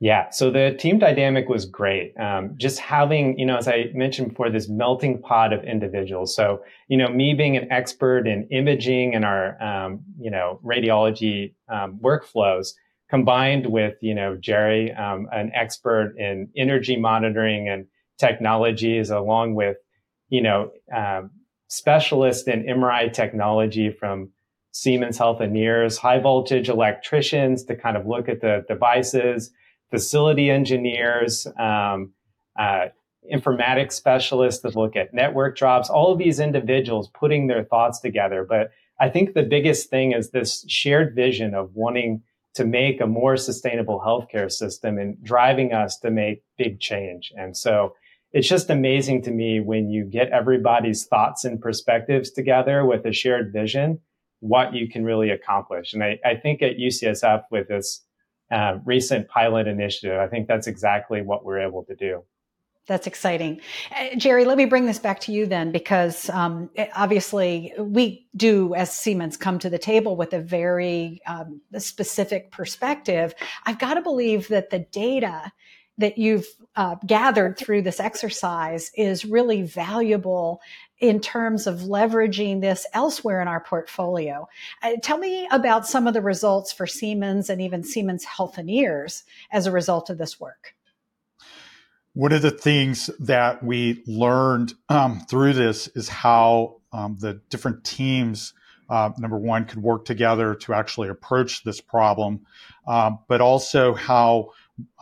Yeah, 0.00 0.30
so 0.30 0.50
the 0.50 0.76
team 0.78 0.98
dynamic 0.98 1.48
was 1.48 1.64
great. 1.64 2.18
Um, 2.18 2.54
just 2.58 2.78
having, 2.78 3.38
you 3.38 3.46
know, 3.46 3.56
as 3.56 3.68
I 3.68 3.90
mentioned 3.94 4.30
before, 4.30 4.50
this 4.50 4.68
melting 4.68 5.22
pot 5.22 5.52
of 5.52 5.62
individuals. 5.64 6.34
So, 6.34 6.62
you 6.88 6.96
know, 6.96 7.08
me 7.08 7.32
being 7.32 7.56
an 7.56 7.70
expert 7.70 8.26
in 8.26 8.46
imaging 8.50 9.14
and 9.14 9.24
our, 9.24 9.60
um, 9.62 10.00
you 10.18 10.30
know, 10.30 10.60
radiology 10.64 11.54
um, 11.68 11.98
workflows, 12.02 12.74
combined 13.08 13.66
with, 13.66 13.94
you 14.00 14.14
know, 14.14 14.36
Jerry, 14.36 14.92
um, 14.92 15.28
an 15.32 15.52
expert 15.54 16.16
in 16.18 16.48
energy 16.56 16.96
monitoring 16.96 17.68
and 17.68 17.86
technologies, 18.18 19.10
along 19.10 19.54
with, 19.54 19.76
you 20.28 20.42
know, 20.42 20.72
um, 20.94 21.30
specialist 21.68 22.48
in 22.48 22.64
MRI 22.64 23.12
technology 23.12 23.90
from 23.90 24.30
Siemens 24.72 25.18
Healthineers, 25.18 25.96
high 25.96 26.18
voltage 26.18 26.68
electricians 26.68 27.62
to 27.64 27.76
kind 27.76 27.96
of 27.96 28.06
look 28.06 28.28
at 28.28 28.40
the 28.40 28.64
devices 28.66 29.52
facility 29.94 30.50
engineers, 30.50 31.46
um, 31.56 32.12
uh, 32.58 32.86
informatics 33.32 33.92
specialists 33.92 34.60
that 34.62 34.74
look 34.74 34.96
at 34.96 35.14
network 35.14 35.56
drops, 35.56 35.88
all 35.88 36.10
of 36.10 36.18
these 36.18 36.40
individuals 36.40 37.08
putting 37.14 37.46
their 37.46 37.62
thoughts 37.62 38.00
together. 38.00 38.44
But 38.44 38.72
I 38.98 39.08
think 39.08 39.34
the 39.34 39.44
biggest 39.44 39.90
thing 39.90 40.10
is 40.10 40.30
this 40.30 40.64
shared 40.66 41.14
vision 41.14 41.54
of 41.54 41.70
wanting 41.74 42.22
to 42.54 42.64
make 42.64 43.00
a 43.00 43.06
more 43.06 43.36
sustainable 43.36 44.02
healthcare 44.04 44.50
system 44.50 44.98
and 44.98 45.22
driving 45.22 45.72
us 45.72 45.96
to 45.98 46.10
make 46.10 46.42
big 46.58 46.80
change. 46.80 47.32
And 47.36 47.56
so 47.56 47.94
it's 48.32 48.48
just 48.48 48.70
amazing 48.70 49.22
to 49.22 49.30
me 49.30 49.60
when 49.60 49.90
you 49.90 50.04
get 50.04 50.30
everybody's 50.30 51.06
thoughts 51.06 51.44
and 51.44 51.60
perspectives 51.60 52.32
together 52.32 52.84
with 52.84 53.06
a 53.06 53.12
shared 53.12 53.52
vision, 53.52 54.00
what 54.40 54.74
you 54.74 54.88
can 54.88 55.04
really 55.04 55.30
accomplish. 55.30 55.94
And 55.94 56.02
I, 56.02 56.18
I 56.24 56.34
think 56.34 56.62
at 56.62 56.78
UCSF 56.78 57.44
with 57.52 57.68
this 57.68 58.04
uh, 58.50 58.78
recent 58.84 59.28
pilot 59.28 59.66
initiative, 59.66 60.18
I 60.18 60.26
think 60.28 60.48
that's 60.48 60.66
exactly 60.66 61.22
what 61.22 61.44
we're 61.44 61.60
able 61.60 61.84
to 61.84 61.94
do. 61.94 62.24
That's 62.86 63.06
exciting. 63.06 63.62
Uh, 63.96 64.14
Jerry, 64.16 64.44
let 64.44 64.58
me 64.58 64.66
bring 64.66 64.84
this 64.84 64.98
back 64.98 65.20
to 65.20 65.32
you 65.32 65.46
then, 65.46 65.72
because 65.72 66.28
um, 66.28 66.68
obviously 66.94 67.72
we 67.78 68.26
do, 68.36 68.74
as 68.74 68.92
Siemens, 68.92 69.38
come 69.38 69.58
to 69.60 69.70
the 69.70 69.78
table 69.78 70.16
with 70.16 70.34
a 70.34 70.40
very 70.40 71.22
um, 71.26 71.62
specific 71.78 72.50
perspective. 72.50 73.34
I've 73.64 73.78
got 73.78 73.94
to 73.94 74.02
believe 74.02 74.48
that 74.48 74.68
the 74.68 74.80
data 74.80 75.50
that 75.96 76.18
you've 76.18 76.46
uh, 76.76 76.96
gathered 77.06 77.56
through 77.56 77.80
this 77.80 78.00
exercise 78.00 78.90
is 78.96 79.24
really 79.24 79.62
valuable 79.62 80.60
in 81.00 81.20
terms 81.20 81.66
of 81.66 81.80
leveraging 81.80 82.60
this 82.60 82.86
elsewhere 82.92 83.42
in 83.42 83.48
our 83.48 83.60
portfolio. 83.60 84.48
Uh, 84.82 84.92
tell 85.02 85.18
me 85.18 85.46
about 85.50 85.86
some 85.86 86.06
of 86.06 86.14
the 86.14 86.22
results 86.22 86.72
for 86.72 86.86
Siemens 86.86 87.50
and 87.50 87.60
even 87.60 87.82
Siemens 87.82 88.24
Healthineers 88.24 89.24
as 89.50 89.66
a 89.66 89.72
result 89.72 90.08
of 90.10 90.18
this 90.18 90.38
work. 90.38 90.74
One 92.12 92.32
of 92.32 92.42
the 92.42 92.52
things 92.52 93.10
that 93.18 93.62
we 93.62 94.04
learned 94.06 94.74
um, 94.88 95.20
through 95.28 95.54
this 95.54 95.88
is 95.88 96.08
how 96.08 96.80
um, 96.92 97.16
the 97.18 97.40
different 97.50 97.82
teams, 97.82 98.54
uh, 98.88 99.10
number 99.18 99.36
one, 99.36 99.64
could 99.64 99.82
work 99.82 100.04
together 100.04 100.54
to 100.54 100.74
actually 100.74 101.08
approach 101.08 101.64
this 101.64 101.80
problem, 101.80 102.46
uh, 102.86 103.10
but 103.26 103.40
also 103.40 103.94
how 103.94 104.50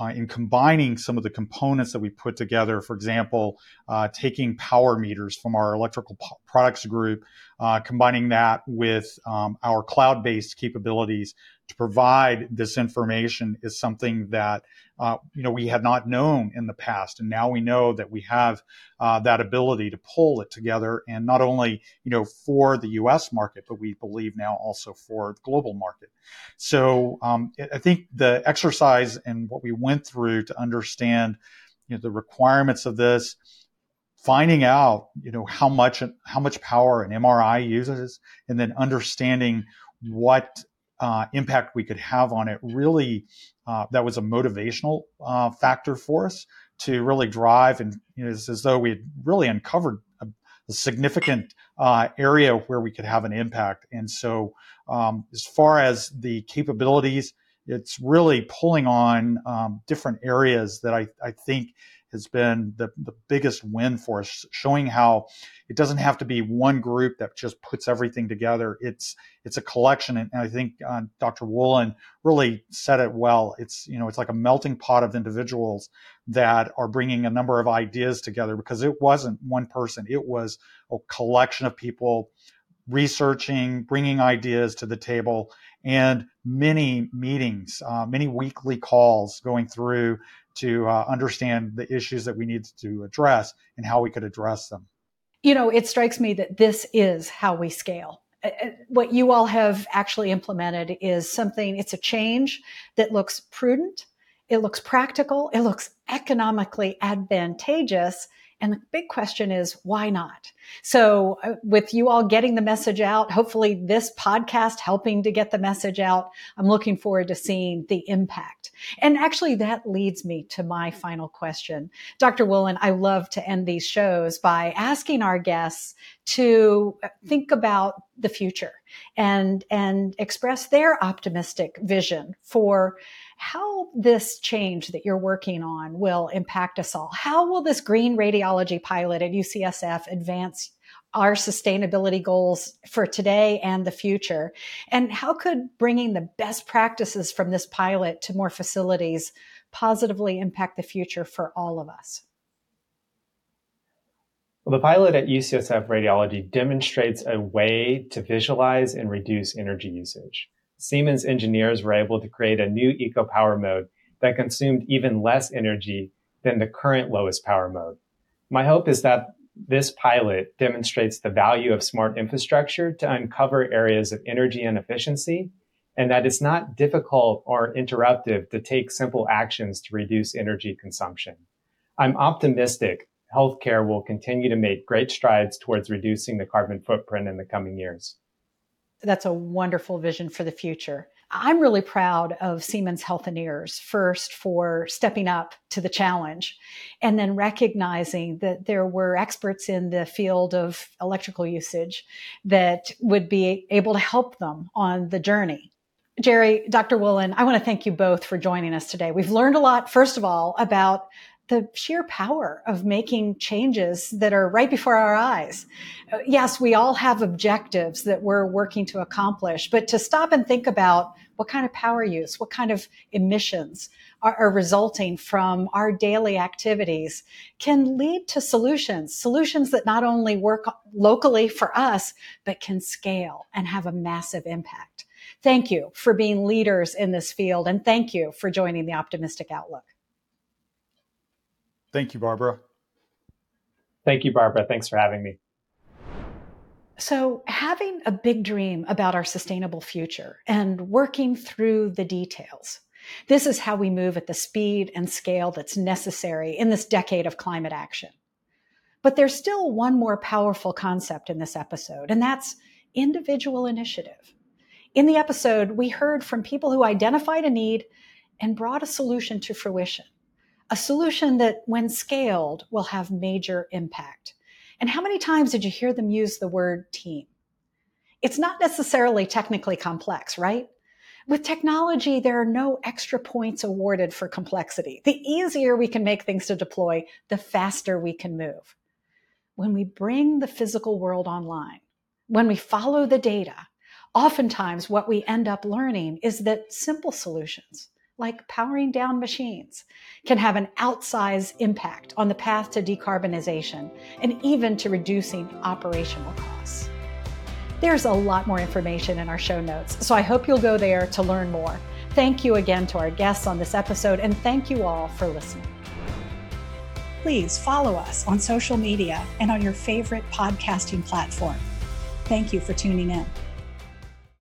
uh, 0.01 0.13
in 0.15 0.27
combining 0.27 0.97
some 0.97 1.17
of 1.17 1.23
the 1.23 1.31
components 1.31 1.93
that 1.93 2.01
we 2.01 2.11
put 2.11 2.37
together, 2.37 2.81
for 2.81 2.95
example, 2.95 3.59
uh, 3.89 4.09
taking 4.09 4.57
power 4.57 4.99
meters 4.99 5.37
from 5.37 5.55
our 5.55 5.75
electrical 5.75 6.17
products 6.53 6.85
group, 6.87 7.25
uh, 7.59 7.81
combining 7.81 8.29
that 8.29 8.63
with 8.67 9.19
um, 9.27 9.57
our 9.63 9.83
cloud 9.83 10.23
based 10.23 10.57
capabilities 10.59 11.35
to 11.69 11.75
provide 11.77 12.49
this 12.51 12.77
information 12.77 13.57
is 13.63 13.81
something 13.81 14.29
that 14.29 14.63
uh, 14.99 15.17
you 15.35 15.43
know 15.43 15.51
we 15.51 15.67
had 15.67 15.83
not 15.83 16.07
known 16.07 16.53
in 16.55 16.67
the 16.67 16.75
past, 16.75 17.19
and 17.19 17.31
now 17.31 17.49
we 17.49 17.61
know 17.61 17.95
that 17.95 18.11
we 18.11 18.21
have 18.21 18.63
uh, 19.01 19.19
that 19.21 19.41
ability 19.41 19.91
to 19.91 19.99
pull 19.99 20.41
it 20.43 20.51
together, 20.51 21.03
and 21.09 21.25
not 21.25 21.41
only 21.41 21.81
you 22.05 22.11
know 22.11 22.25
for 22.25 22.77
the 22.77 22.89
U.S. 22.89 23.33
market, 23.33 23.65
but 23.67 23.77
we 23.81 23.95
believe 23.95 24.37
now 24.37 24.57
also 24.61 24.93
for 24.93 25.33
the 25.33 25.41
global 25.43 25.73
market. 25.73 26.11
So 26.59 27.19
um, 27.23 27.53
I 27.73 27.79
think 27.79 28.07
the 28.15 28.43
exercise 28.45 29.17
and 29.17 29.49
what 29.49 29.63
we 29.63 29.73
went 29.73 30.07
through 30.07 30.45
to 30.45 30.61
understand 30.61 31.37
you 31.89 31.97
know 31.97 32.01
the 32.01 32.11
requirements 32.11 32.87
of 32.87 32.97
this 32.97 33.37
finding 34.23 34.63
out 34.65 35.09
you 35.21 35.33
know 35.33 35.45
how 35.47 35.69
much 35.69 36.03
how 36.25 36.41
much 36.41 36.61
power 36.61 37.03
an 37.03 37.11
MRI 37.11 37.69
uses 37.69 38.21
and 38.49 38.59
then 38.59 38.73
understanding 38.79 39.65
what 40.03 40.63
uh, 41.01 41.27
impact 41.33 41.75
we 41.75 41.83
could 41.83 41.99
have 41.99 42.33
on 42.33 42.49
it 42.49 42.59
really 42.63 43.25
uh, 43.67 43.87
that 43.91 44.05
was 44.05 44.19
a 44.19 44.23
motivational 44.23 45.03
uh, 45.25 45.51
factor 45.51 45.97
for 45.97 46.27
us 46.27 46.47
to 46.79 47.03
really 47.03 47.27
drive 47.27 47.81
and 47.81 47.95
you 48.17 48.25
know, 48.25 48.31
it's 48.31 48.49
as 48.49 48.63
though 48.63 48.79
we 48.79 48.91
had 48.91 49.01
really 49.25 49.49
uncovered 49.49 49.99
a, 50.21 50.27
a 50.69 50.73
significant 50.73 51.55
uh, 51.79 52.09
area 52.19 52.55
where 52.55 52.81
we 52.81 52.91
could 52.91 53.05
have 53.05 53.25
an 53.25 53.33
impact. 53.33 53.87
And 53.91 54.11
so 54.11 54.53
um, 54.89 55.25
as 55.33 55.45
far 55.45 55.81
as 55.81 56.11
the 56.11 56.43
capabilities 56.43 57.35
it's 57.67 57.99
really 58.01 58.47
pulling 58.49 58.87
on 58.87 59.39
um, 59.47 59.83
different 59.87 60.19
areas 60.25 60.81
that 60.81 60.95
I, 60.95 61.07
I 61.25 61.31
think 61.31 61.69
has 62.13 62.29
been 62.29 62.75
the, 62.77 62.89
the 62.97 63.13
biggest 63.29 63.65
win 63.65 63.99
for 63.99 64.21
us, 64.21 64.45
showing 64.51 64.87
how 64.87 65.27
it 65.69 65.77
doesn't 65.77 65.97
have 65.99 66.19
to 66.19 66.25
be 66.25 66.41
one 66.43 66.81
group 66.81 67.19
that 67.19 67.37
just 67.37 67.61
puts 67.63 67.89
everything 67.89 68.29
together. 68.29 68.77
It's 68.81 69.17
it's 69.45 69.57
a 69.57 69.63
collection, 69.63 70.17
and 70.17 70.31
I 70.35 70.49
think 70.49 70.75
uh, 70.87 71.03
Dr. 71.19 71.47
Woolen 71.47 71.95
really 72.23 72.65
said 72.71 73.01
it 73.01 73.13
well. 73.13 73.55
It's 73.59 73.87
you 73.89 73.99
know 73.99 74.09
it's 74.09 74.19
like 74.19 74.29
a 74.29 74.35
melting 74.35 74.77
pot 74.77 75.03
of 75.03 75.15
individuals 75.15 75.89
that 76.29 76.73
are 76.77 76.89
bringing 76.89 77.25
a 77.27 77.31
number 77.31 77.59
of 77.59 77.69
ideas 77.69 78.21
together 78.21 78.57
because 78.57 78.83
it 78.83 79.01
wasn't 79.01 79.41
one 79.43 79.67
person; 79.67 80.07
it 80.09 80.27
was 80.27 80.59
a 80.91 80.97
collection 81.09 81.67
of 81.67 81.77
people 81.77 82.31
researching, 82.89 83.83
bringing 83.83 84.21
ideas 84.21 84.75
to 84.75 84.87
the 84.87 84.97
table, 84.97 85.53
and 85.85 86.27
many 86.45 87.09
meetings, 87.13 87.83
uh, 87.87 88.07
many 88.07 88.29
weekly 88.29 88.77
calls 88.77 89.41
going 89.41 89.67
through 89.69 90.19
to 90.57 90.87
uh, 90.89 91.05
understand 91.09 91.73
the 91.77 91.93
issues 91.95 92.25
that 92.25 92.37
we 92.37 92.47
need 92.47 92.65
to 92.79 93.05
address 93.05 93.53
and 93.77 93.87
how 93.87 94.01
we 94.01 94.11
could 94.11 94.25
address 94.25 94.69
them. 94.69 94.87
You 95.43 95.55
know, 95.55 95.71
it 95.71 95.87
strikes 95.87 96.21
me 96.21 96.35
that 96.35 96.57
this 96.57 96.87
is 96.93 97.29
how 97.29 97.55
we 97.55 97.69
scale. 97.69 98.23
Uh, 98.45 98.51
uh, 98.63 98.71
what 98.89 99.13
you 99.13 99.33
all 99.33 99.47
have 99.47 99.87
actually 99.93 100.31
implemented 100.31 100.97
is 101.01 101.31
something, 101.31 101.77
it's 101.77 101.93
a 101.93 101.99
change 101.99 102.61
that 102.97 103.13
looks 103.13 103.41
prudent, 103.51 104.07
it 104.49 104.59
looks 104.59 104.81
practical, 104.81 105.51
it 105.53 105.61
looks 105.61 105.91
economically 106.09 106.97
advantageous, 107.01 108.29
and 108.63 108.73
the 108.73 108.81
big 108.93 109.09
question 109.09 109.51
is, 109.51 109.77
why 109.83 110.09
not? 110.09 110.53
So, 110.83 111.41
uh, 111.43 111.57
with 111.65 111.93
you 111.93 112.09
all 112.09 112.23
getting 112.23 112.55
the 112.55 112.63
message 112.63 113.01
out, 113.01 113.33
hopefully 113.33 113.75
this 113.75 114.13
podcast 114.17 114.79
helping 114.79 115.25
to 115.25 115.33
get 115.33 115.51
the 115.51 115.59
message 115.59 115.99
out, 115.99 116.31
I'm 116.57 116.69
looking 116.69 116.97
forward 116.97 117.27
to 117.29 117.35
seeing 117.35 117.87
the 117.89 118.09
impact. 118.09 118.62
And 118.99 119.17
actually, 119.17 119.55
that 119.57 119.89
leads 119.89 120.25
me 120.25 120.45
to 120.51 120.63
my 120.63 120.91
mm. 120.91 120.95
final 120.95 121.29
question. 121.29 121.91
Dr. 122.19 122.45
Woolen, 122.45 122.79
I 122.81 122.91
love 122.91 123.29
to 123.31 123.49
end 123.49 123.67
these 123.67 123.87
shows 123.87 124.39
by 124.39 124.73
asking 124.77 125.23
our 125.23 125.39
guests 125.39 125.95
to 126.25 126.97
uh, 127.03 127.09
mm. 127.09 127.29
think 127.29 127.51
about 127.51 128.03
the 128.19 128.29
future 128.29 128.73
and, 129.17 129.65
and 129.71 130.15
express 130.19 130.67
their 130.67 131.03
optimistic 131.03 131.79
vision 131.83 132.35
for 132.43 132.97
how 133.37 133.89
this 133.97 134.39
change 134.39 134.89
that 134.89 135.05
you're 135.05 135.19
working 135.19 135.63
on 135.63 135.99
will 135.99 136.29
impact 136.29 136.79
us 136.79 136.95
all. 136.95 137.11
How 137.13 137.49
will 137.49 137.63
this 137.63 137.81
green 137.81 138.17
radiology 138.17 138.81
pilot 138.81 139.23
at 139.23 139.33
UCSF 139.33 140.07
advance 140.11 140.71
our 141.15 141.35
sustainability 141.35 142.23
goals 142.23 142.79
for 142.89 143.07
today 143.07 143.61
and 143.61 143.87
the 143.87 143.91
future? 143.91 144.53
And 144.89 145.13
how 145.13 145.35
could 145.35 145.69
bringing 145.79 146.13
the 146.13 146.29
best 146.39 146.67
practices 146.67 147.33
from 147.33 147.51
this 147.51 147.67
pilot 147.67 148.21
to 148.23 148.35
more 148.35 148.51
facilities 148.51 149.33
positively 149.71 150.39
impact 150.39 150.77
the 150.77 150.83
future 150.83 151.25
for 151.25 151.53
all 151.57 151.81
of 151.81 151.89
us? 151.89 152.23
Well, 154.65 154.79
the 154.79 154.83
pilot 154.83 155.17
at 155.17 155.27
UCSF 155.27 155.89
Radiology 155.89 156.49
demonstrates 156.49 157.25
a 157.27 157.41
way 157.41 158.07
to 158.11 158.23
visualize 158.23 158.95
and 158.95 159.11
reduce 159.11 159.57
energy 159.57 159.89
usage. 159.89 160.49
Siemens 160.79 161.25
engineers 161.25 161.83
were 161.83 161.93
able 161.93 162.21
to 162.21 162.29
create 162.29 162.61
a 162.61 162.69
new 162.69 162.91
eco 162.91 163.25
power 163.25 163.59
mode 163.59 163.89
that 164.21 164.37
consumed 164.37 164.85
even 164.89 165.21
less 165.21 165.53
energy 165.53 166.13
than 166.45 166.59
the 166.59 166.67
current 166.67 167.11
lowest 167.11 167.45
power 167.45 167.69
mode. 167.69 167.97
My 168.51 168.65
hope 168.65 168.89
is 168.89 169.03
that 169.03 169.35
this 169.55 169.91
pilot 169.93 170.57
demonstrates 170.59 171.21
the 171.21 171.31
value 171.31 171.73
of 171.73 171.83
smart 171.83 172.19
infrastructure 172.19 172.93
to 172.93 173.11
uncover 173.11 173.73
areas 173.73 174.13
of 174.13 174.23
energy 174.27 174.63
inefficiency 174.63 175.51
and 175.97 176.11
that 176.11 176.25
it's 176.25 176.41
not 176.41 176.75
difficult 176.75 177.43
or 177.45 177.75
interruptive 177.75 178.49
to 178.51 178.61
take 178.61 178.91
simple 178.91 179.29
actions 179.31 179.81
to 179.83 179.95
reduce 179.95 180.35
energy 180.35 180.77
consumption. 180.81 181.37
I'm 181.99 182.17
optimistic 182.17 183.09
healthcare 183.35 183.87
will 183.87 184.03
continue 184.03 184.49
to 184.49 184.57
make 184.57 184.87
great 184.87 185.11
strides 185.11 185.59
towards 185.59 185.91
reducing 185.91 186.39
the 186.39 186.47
carbon 186.47 186.81
footprint 186.81 187.29
in 187.29 187.37
the 187.37 187.45
coming 187.45 187.79
years 187.79 188.17
that's 189.03 189.25
a 189.25 189.33
wonderful 189.33 189.99
vision 189.99 190.29
for 190.29 190.45
the 190.45 190.53
future. 190.53 191.09
I'm 191.35 191.61
really 191.61 191.81
proud 191.81 192.37
of 192.43 192.63
Siemens 192.63 193.03
Healthineers 193.03 193.81
first 193.81 194.35
for 194.35 194.87
stepping 194.89 195.29
up 195.29 195.55
to 195.71 195.81
the 195.81 195.89
challenge 195.89 196.59
and 197.01 197.19
then 197.19 197.37
recognizing 197.37 198.37
that 198.39 198.67
there 198.67 198.87
were 198.87 199.17
experts 199.17 199.71
in 199.71 199.89
the 199.89 200.05
field 200.05 200.55
of 200.55 200.89
electrical 201.01 201.47
usage 201.47 202.05
that 202.45 202.93
would 203.01 203.31
be 203.31 203.67
able 203.71 203.95
to 203.95 203.99
help 203.99 204.39
them 204.39 204.69
on 204.75 205.09
the 205.09 205.19
journey. 205.19 205.73
Jerry, 206.21 206.67
Dr. 206.69 206.99
Woolen, 206.99 207.33
I 207.39 207.45
want 207.45 207.59
to 207.59 207.65
thank 207.65 207.87
you 207.87 207.93
both 207.93 208.25
for 208.25 208.37
joining 208.37 208.75
us 208.75 208.91
today. 208.91 209.11
We've 209.11 209.31
learned 209.31 209.57
a 209.57 209.61
lot, 209.61 209.91
first 209.91 210.19
of 210.19 210.27
all, 210.27 210.55
about 210.59 211.09
the 211.49 211.69
sheer 211.75 212.05
power 212.05 212.63
of 212.67 212.85
making 212.85 213.39
changes 213.39 214.11
that 214.11 214.33
are 214.33 214.49
right 214.49 214.71
before 214.71 214.97
our 214.97 215.15
eyes. 215.15 215.67
Uh, 216.13 216.19
yes, 216.27 216.61
we 216.61 216.75
all 216.75 216.95
have 216.95 217.23
objectives 217.23 218.05
that 218.05 218.23
we're 218.23 218.47
working 218.47 218.87
to 218.87 219.01
accomplish, 219.01 219.71
but 219.71 219.89
to 219.89 219.99
stop 219.99 220.33
and 220.33 220.47
think 220.47 220.67
about 220.67 221.13
what 221.37 221.49
kind 221.49 221.65
of 221.65 221.73
power 221.73 222.05
use, 222.05 222.39
what 222.39 222.51
kind 222.51 222.71
of 222.71 222.89
emissions 223.13 223.89
are, 224.23 224.35
are 224.37 224.51
resulting 224.51 225.17
from 225.17 225.69
our 225.73 225.93
daily 225.93 226.39
activities 226.39 227.25
can 227.59 227.97
lead 227.97 228.29
to 228.29 228.41
solutions, 228.41 229.15
solutions 229.15 229.71
that 229.71 229.87
not 229.87 230.05
only 230.05 230.37
work 230.37 230.67
locally 230.95 231.49
for 231.49 231.77
us, 231.77 232.15
but 232.45 232.61
can 232.61 232.81
scale 232.81 233.47
and 233.55 233.67
have 233.67 233.87
a 233.87 233.93
massive 233.93 234.45
impact. 234.47 235.07
Thank 235.43 235.71
you 235.71 235.91
for 235.95 236.15
being 236.15 236.45
leaders 236.45 236.95
in 236.95 237.11
this 237.11 237.33
field 237.33 237.67
and 237.67 237.85
thank 237.85 238.15
you 238.15 238.33
for 238.33 238.51
joining 238.51 238.87
the 238.87 238.93
Optimistic 238.93 239.49
Outlook. 239.51 239.85
Thank 241.93 242.15
you, 242.15 242.21
Barbara. 242.21 242.59
Thank 244.05 244.25
you, 244.25 244.33
Barbara. 244.33 244.65
Thanks 244.67 244.89
for 244.89 244.97
having 244.97 245.23
me. 245.23 245.39
So, 246.99 247.43
having 247.47 248.01
a 248.07 248.13
big 248.13 248.45
dream 248.45 248.85
about 248.87 249.15
our 249.15 249.25
sustainable 249.25 249.81
future 249.81 250.39
and 250.47 250.89
working 250.91 251.35
through 251.35 251.91
the 251.91 252.05
details. 252.05 252.81
This 253.27 253.47
is 253.47 253.59
how 253.59 253.77
we 253.77 253.91
move 253.91 254.17
at 254.17 254.27
the 254.27 254.35
speed 254.35 254.93
and 254.95 255.11
scale 255.11 255.51
that's 255.51 255.77
necessary 255.77 256.57
in 256.57 256.71
this 256.71 256.87
decade 256.87 257.27
of 257.27 257.37
climate 257.37 257.73
action. 257.73 258.11
But 259.03 259.17
there's 259.17 259.35
still 259.35 259.73
one 259.73 259.99
more 259.99 260.17
powerful 260.17 260.73
concept 260.73 261.29
in 261.29 261.39
this 261.39 261.57
episode, 261.57 262.11
and 262.11 262.23
that's 262.23 262.57
individual 262.95 263.67
initiative. 263.67 264.35
In 264.95 265.07
the 265.07 265.17
episode, 265.17 265.73
we 265.73 265.89
heard 265.89 266.23
from 266.23 266.43
people 266.43 266.71
who 266.71 266.85
identified 266.85 267.45
a 267.45 267.51
need 267.51 267.87
and 268.41 268.55
brought 268.55 268.83
a 268.83 268.87
solution 268.87 269.41
to 269.41 269.55
fruition, 269.55 270.05
a 270.71 270.77
solution 270.77 271.39
that, 271.39 271.63
when 271.67 271.89
scaled, 271.89 272.67
will 272.71 272.85
have 272.85 273.11
major 273.11 273.67
impact. 273.73 274.35
And 274.83 274.91
how 274.91 275.01
many 275.01 275.21
times 275.21 275.53
did 275.53 275.63
you 275.63 275.71
hear 275.71 275.93
them 275.93 276.11
use 276.11 276.39
the 276.39 276.49
word 276.49 276.93
team? 276.93 277.29
It's 278.21 278.37
not 278.37 278.61
necessarily 278.61 279.27
technically 279.27 279.77
complex, 279.77 280.37
right? 280.37 280.69
With 281.29 281.45
technology, 281.45 282.19
there 282.19 282.41
are 282.41 282.45
no 282.45 282.81
extra 282.83 283.21
points 283.21 283.63
awarded 283.63 284.13
for 284.13 284.27
complexity. 284.27 285.01
The 285.05 285.23
easier 285.23 285.77
we 285.77 285.87
can 285.87 286.03
make 286.03 286.25
things 286.25 286.47
to 286.47 286.57
deploy, 286.57 287.05
the 287.29 287.39
faster 287.39 287.97
we 287.97 288.13
can 288.13 288.37
move. 288.37 288.75
When 289.55 289.73
we 289.73 289.85
bring 289.85 290.41
the 290.41 290.49
physical 290.49 290.99
world 290.99 291.29
online, 291.29 291.79
when 292.27 292.49
we 292.49 292.57
follow 292.57 293.07
the 293.07 293.19
data, 293.19 293.69
oftentimes 294.17 294.91
what 294.91 295.09
we 295.09 295.23
end 295.29 295.47
up 295.47 295.65
learning 295.65 296.19
is 296.25 296.41
that 296.41 296.73
simple 296.73 297.13
solutions, 297.13 297.91
like 298.19 298.47
powering 298.49 298.93
down 298.93 299.19
machines, 299.19 299.85
can 300.27 300.39
have 300.39 300.57
an 300.57 300.69
outsized 300.79 301.55
impact 301.59 302.15
on 302.17 302.29
the 302.29 302.35
path 302.35 302.71
to 302.71 302.83
decarbonization 302.83 303.91
and 304.21 304.39
even 304.45 304.77
to 304.77 304.91
reducing 304.91 305.49
operational 305.63 306.33
costs. 306.35 306.91
There's 307.81 308.05
a 308.05 308.13
lot 308.13 308.47
more 308.47 308.61
information 308.61 309.19
in 309.19 309.29
our 309.29 309.39
show 309.39 309.61
notes, 309.61 310.07
so 310.07 310.15
I 310.15 310.21
hope 310.21 310.47
you'll 310.47 310.59
go 310.59 310.79
there 310.79 311.07
to 311.09 311.23
learn 311.23 311.51
more. 311.51 311.79
Thank 312.11 312.45
you 312.45 312.57
again 312.57 312.87
to 312.89 312.99
our 312.99 313.11
guests 313.11 313.47
on 313.47 313.59
this 313.59 313.75
episode, 313.75 314.21
and 314.21 314.37
thank 314.39 314.71
you 314.71 314.85
all 314.85 315.09
for 315.09 315.27
listening. 315.27 315.67
Please 317.23 317.59
follow 317.59 317.95
us 317.95 318.27
on 318.27 318.39
social 318.39 318.77
media 318.77 319.25
and 319.41 319.51
on 319.51 319.63
your 319.63 319.73
favorite 319.73 320.25
podcasting 320.31 321.05
platform. 321.05 321.57
Thank 322.25 322.53
you 322.53 322.61
for 322.61 322.73
tuning 322.73 323.11
in. 323.11 323.27